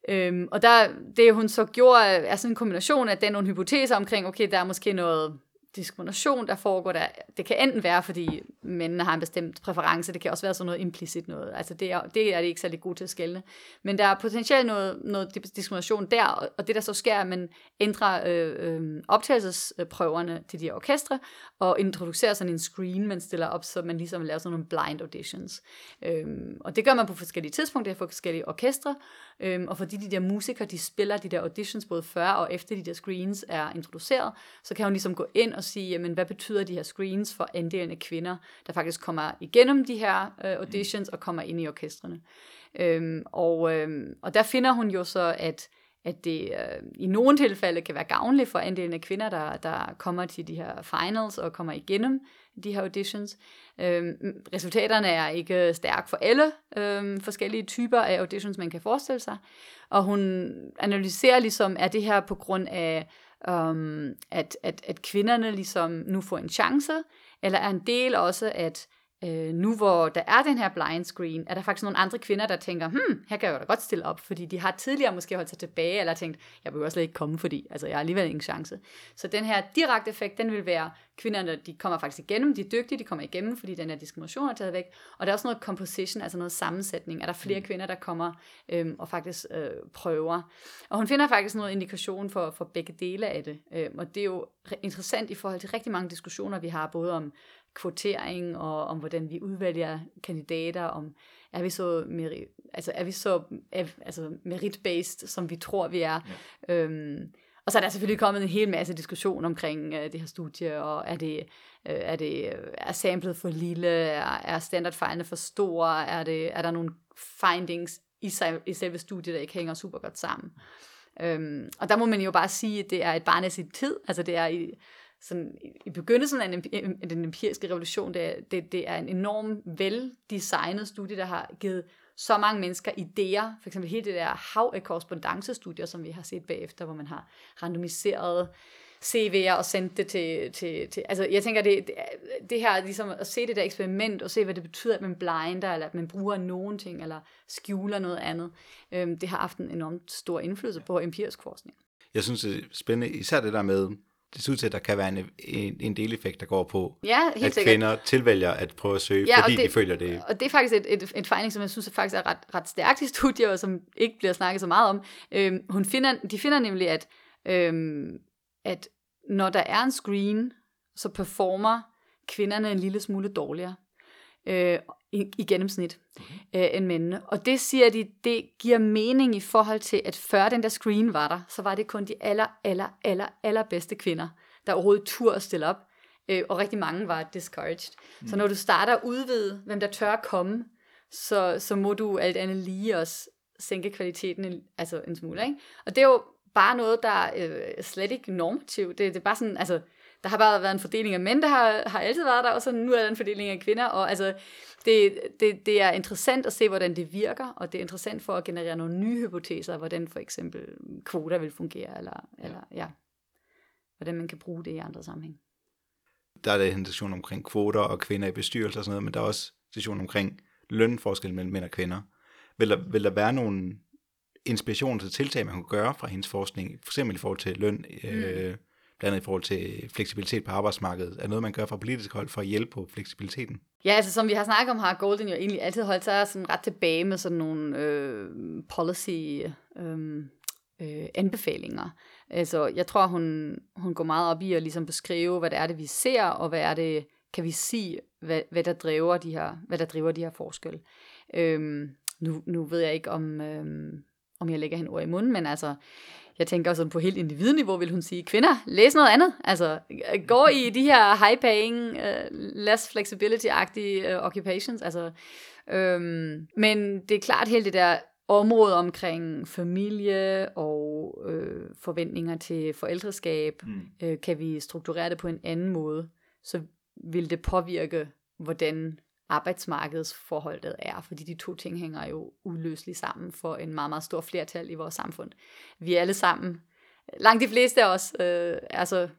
[0.10, 3.96] Øhm, og der, det hun så gjorde, er sådan en kombination af den nogle hypoteser
[3.96, 5.40] omkring, okay, der er måske noget
[5.76, 7.08] diskrimination, der foregår der.
[7.38, 10.66] Det kan enten være, fordi mændene har en bestemt præference, det kan også være sådan
[10.66, 11.52] noget implicit noget.
[11.56, 13.44] Altså det er, det er de ikke særlig gode til at skælne.
[13.84, 16.26] Men der er potentielt noget, noget diskrimination der,
[16.58, 21.20] og det der så sker, at man ændrer øh, øh, optagelsesprøverne til de her orkestre,
[21.60, 25.02] og introducerer sådan en screen, man stiller op, så man ligesom laver sådan nogle blind
[25.02, 25.62] auditions.
[26.02, 26.26] Øh,
[26.62, 28.96] og det gør man på forskellige tidspunkter for forskellige orkestre,
[29.40, 32.76] øhm, og fordi de der musikere, de spiller de der auditions både før og efter
[32.76, 36.26] de der screens er introduceret, så kan hun ligesom gå ind og sige, jamen hvad
[36.26, 38.36] betyder de her screens for andelen af kvinder,
[38.68, 42.22] der faktisk kommer igennem de her øh, auditions og kommer ind i orkestrene.
[42.80, 45.70] Øhm, og, øhm, og der finder hun jo så, at
[46.06, 49.96] at det øh, i nogle tilfælde kan være gavnligt for andelen af kvinder, der, der
[49.98, 52.22] kommer til de her finals og kommer igennem
[52.64, 53.38] de her auditions.
[53.80, 59.20] Øhm, resultaterne er ikke stærke for alle øhm, forskellige typer af auditions, man kan forestille
[59.20, 59.38] sig.
[59.90, 63.08] Og hun analyserer ligesom, er det her på grund af,
[63.50, 66.94] øhm, at, at, at kvinderne ligesom nu får en chance,
[67.42, 68.88] eller er en del også, at
[69.24, 72.48] øh, nu hvor der er den her blind screen, er der faktisk nogle andre kvinder,
[72.48, 75.16] der tænker, hmm, her kan jeg jo da godt stille op, fordi de har tidligere
[75.16, 78.00] måske holdt sig tilbage, eller tænkt, jeg behøver slet ikke komme, fordi altså, jeg har
[78.00, 78.80] alligevel ingen chance.
[79.16, 82.70] Så den her direkte effekt, den vil være, kvinderne, de kommer faktisk igennem, de er
[82.70, 84.86] dygtige, de kommer igennem, fordi den her diskrimination er taget væk,
[85.18, 87.66] og der er også noget composition, altså noget sammensætning, er der flere mm.
[87.66, 88.34] kvinder, der kommer
[88.70, 90.42] øhm, og faktisk øh, prøver.
[90.90, 94.22] Og hun finder faktisk noget indikation for, for begge dele af det, øhm, og det
[94.22, 94.46] er jo
[94.82, 97.34] interessant i forhold til rigtig mange diskussioner, vi har, både om
[97.74, 101.16] kvotering og om hvordan vi udvælger kandidater, om
[101.54, 106.02] er vi så meri, altså er vi så er, altså merit-based, som vi tror vi
[106.02, 106.20] er.
[106.70, 106.74] Ja.
[106.76, 107.34] Øhm,
[107.66, 110.84] og så er der selvfølgelig kommet en hel masse diskussion omkring øh, det her studie,
[110.84, 111.44] og er det, øh,
[111.86, 116.72] er det er samlet for lille, er, er standardfejlene for store, er, det, er der
[116.72, 118.32] nogle findings i,
[118.66, 120.52] i selve studiet, der ikke hænger super godt sammen.
[121.22, 123.70] Øhm, og der må man jo bare sige, at det er et barn af sin
[123.70, 124.74] tid, altså det er i,
[125.24, 129.10] sådan, i begyndelsen af den øh, den empiriske revolution, det er, det, det er en
[129.10, 131.84] enorm veldesignet studie, der har givet
[132.16, 136.24] så mange mennesker idéer, for eksempel hele det der hav af korrespondancestudier, som vi har
[136.24, 137.28] set bagefter, hvor man har
[137.64, 138.50] randomiseret
[139.04, 141.96] CV'er og sendt det til, til, til altså jeg tænker, det, det,
[142.50, 145.16] det her ligesom at se det der eksperiment, og se hvad det betyder, at man
[145.16, 148.52] blinder, eller at man bruger nogen ting, eller skjuler noget andet,
[148.92, 151.78] øhm, det har haft en enormt stor indflydelse på empirisk forskning.
[152.14, 153.90] Jeg synes, det er spændende, især det der med,
[154.36, 156.96] det ser ud til, at der kan være en, en, en deleffekt, der går på,
[157.04, 157.72] Ja, helt at sikkert.
[157.72, 160.22] kvinder tilvælger at prøve at søge, Ja, fordi det- de føler det.
[160.28, 162.70] Og det er faktisk et, et, et finding, som jeg synes faktisk er ret, ret
[162.70, 165.04] stærkt i studier, og som ikke bliver snakket så meget om.
[165.32, 167.08] Øhm, hun finder, de finder nemlig, at,
[167.48, 168.18] øhm,
[168.66, 168.88] at
[169.30, 170.52] når der er en screen,
[170.96, 171.82] så performer
[172.28, 173.76] kvinderne en lille smule dårligere
[174.48, 174.80] øh,
[175.14, 176.00] i, i gennemsnit
[176.56, 177.22] øh, end mændene.
[177.28, 181.14] Og det siger de, det giver mening i forhold til, at før den der screen
[181.14, 184.28] var der, så var det kun de aller, aller, aller, aller bedste kvinder,
[184.68, 185.78] der overhovedet turde at stille op.
[186.30, 187.92] Øh, og rigtig mange var discouraged.
[188.22, 188.28] Mm.
[188.28, 190.66] Så når du starter at udvide, hvem der tør at komme,
[191.12, 195.42] så, så må du alt andet lige også sænke kvaliteten en, altså en smule.
[195.44, 195.56] Ikke?
[195.86, 196.24] Og det er jo
[196.54, 197.48] bare noget, der er
[197.78, 198.98] øh, slet ikke normativt.
[198.98, 199.82] Det, det er bare sådan, altså,
[200.24, 202.62] der har bare været en fordeling af mænd, der har, har altid været der, og
[202.62, 204.34] så nu er der en fordeling af kvinder, og altså,
[204.86, 208.34] det, det, det er interessant at se, hvordan det virker, og det er interessant for
[208.34, 210.66] at generere nogle nye hypoteser, hvordan for eksempel
[211.06, 212.88] kvoter vil fungere, eller, eller ja,
[213.98, 215.40] hvordan man kan bruge det i andre sammenhæng.
[216.44, 219.14] Der er det en diskussion omkring kvoter og kvinder i bestyrelser og sådan noget, men
[219.14, 222.02] der er også diskussion omkring lønforskel mellem mænd og kvinder.
[222.58, 223.78] Vil der, vil der være nogle
[224.46, 227.86] inspiration til tiltag, man kunne gøre fra hendes forskning, for eksempel i forhold til løn,
[228.04, 228.56] øh,
[229.00, 231.18] blandt andet i forhold til fleksibilitet på arbejdsmarkedet?
[231.20, 233.60] Er noget, man gør fra politisk hold for at hjælpe på fleksibiliteten?
[233.86, 236.50] Ja, altså som vi har snakket om, har Golden jo egentlig altid holdt sig sådan
[236.50, 238.30] ret tilbage med sådan nogle øh,
[238.70, 239.42] policy
[239.78, 240.18] øh,
[240.82, 241.90] øh, anbefalinger.
[242.30, 245.68] Altså, jeg tror, hun, hun går meget op i at ligesom beskrive, hvad det er,
[245.68, 249.32] det vi ser, og hvad er det, kan vi sige, hvad, hvad, der, driver de
[249.32, 250.80] her, hvad der driver de her forskelle.
[251.34, 254.04] Øhm, nu, nu ved jeg ikke, om, øhm,
[254.40, 255.76] om jeg lægger hende ord i munden, men altså,
[256.40, 259.34] jeg tænker sådan på helt individniveau, vil hun sige, kvinder, læs noget andet.
[259.44, 259.80] Altså,
[260.28, 264.82] gå i de her high-paying, uh, less flexibility-agtige uh, occupations.
[264.82, 265.12] Altså,
[265.72, 272.74] øhm, men det er klart helt det der område omkring familie og øh, forventninger til
[272.74, 273.82] forældreskab, mm.
[274.04, 276.10] øh, kan vi strukturere det på en anden måde,
[276.44, 276.62] så
[276.96, 278.08] vil det påvirke,
[278.40, 279.00] hvordan
[279.34, 284.22] arbejdsmarkedsforholdet er, fordi de to ting hænger jo uløseligt sammen for en meget, meget stor
[284.22, 285.32] flertal i vores samfund.
[285.80, 286.62] Vi er alle sammen,
[287.18, 289.10] langt de fleste af os, øh, altså,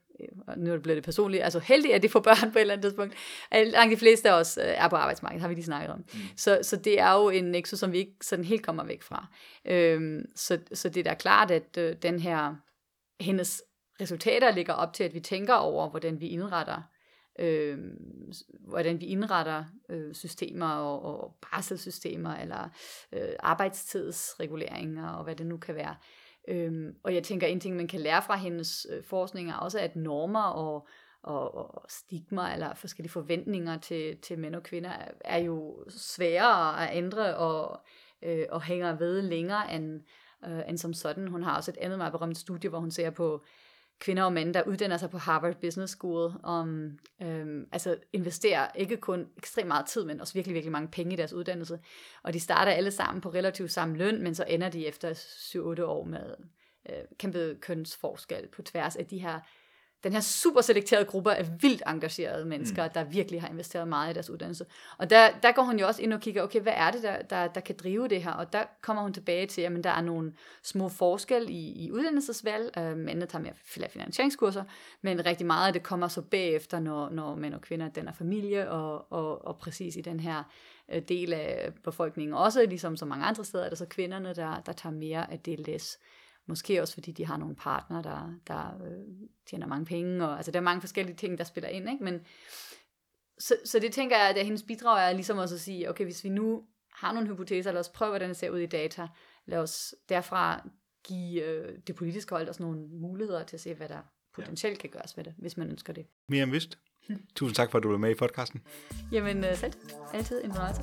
[0.56, 3.14] nu er det personligt, altså heldige, at de får børn på et eller andet tidspunkt,
[3.52, 5.98] langt de fleste af os øh, er på arbejdsmarkedet, har vi lige snakket om.
[5.98, 6.20] Mm.
[6.36, 9.26] Så, så det er jo en nexus, som vi ikke sådan helt kommer væk fra.
[9.64, 12.54] Øhm, så, så det er da klart, at øh, den her,
[13.20, 13.62] hendes
[14.00, 16.82] resultater ligger op til, at vi tænker over, hvordan vi indretter
[17.38, 17.78] øh,
[18.60, 22.68] hvordan vi indretter øh, systemer og, og barselssystemer eller
[23.12, 25.96] øh, arbejdstidsreguleringer og hvad det nu kan være.
[26.48, 29.78] Øhm, og jeg tænker, en ting, man kan lære fra hendes øh, forskning er også,
[29.78, 30.88] at normer og,
[31.22, 36.88] og, og stigma eller forskellige forventninger til, til mænd og kvinder er, er jo sværere
[36.88, 37.80] at ændre og,
[38.22, 40.00] øh, og hænger ved længere end,
[40.46, 41.28] øh, end som sådan.
[41.28, 43.44] Hun har også et andet meget berømt studie, hvor hun ser på
[43.98, 48.96] kvinder og mænd, der uddanner sig på Harvard Business School, om øhm, altså investerer ikke
[48.96, 51.78] kun ekstremt meget tid, men også virkelig, virkelig mange penge i deres uddannelse.
[52.22, 55.12] Og de starter alle sammen på relativt samme løn, men så ender de efter
[55.80, 56.34] 7-8 år med
[56.90, 59.40] øh, kæmpe kønsforskel på tværs af de her
[60.04, 62.90] den her super selekterede gruppe af vildt engagerede mennesker, mm.
[62.94, 64.66] der virkelig har investeret meget i deres uddannelse.
[64.98, 67.22] Og der, der går hun jo også ind og kigger, okay, hvad er det, der,
[67.22, 68.32] der, der kan drive det her?
[68.32, 72.78] Og der kommer hun tilbage til, at der er nogle små forskelle i, i uddannelsesvalg.
[72.78, 74.64] Øh, mændene tager mere finansieringskurser,
[75.02, 78.70] men rigtig meget af det kommer så bagefter, når, når mænd og kvinder danner familie,
[78.70, 80.42] og, og, og præcis i den her
[80.88, 82.34] øh, del af befolkningen.
[82.34, 85.38] Også ligesom så mange andre steder, er det så kvinderne, der, der tager mere af
[85.38, 85.98] det læs.
[86.46, 90.52] Måske også fordi de har nogle partner, der, der øh, tjener mange penge, og altså
[90.52, 92.04] der er mange forskellige ting, der spiller ind, ikke?
[92.04, 92.20] Men,
[93.38, 96.24] så, så det tænker jeg, at hendes bidrag er ligesom også at sige, okay, hvis
[96.24, 99.08] vi nu har nogle hypoteser, lad os prøve, hvordan det ser ud i data,
[99.46, 100.68] lad os derfra
[101.04, 104.00] give øh, det politiske hold også nogle muligheder til at se, hvad der
[104.34, 106.06] potentielt kan gøres ved det, hvis man ønsker det.
[106.28, 106.78] Mere end vist.
[107.36, 108.62] Tusind tak for, at du var med i podcasten.
[109.12, 109.72] Jamen øh, selv,
[110.14, 110.82] altid en fornøjelse.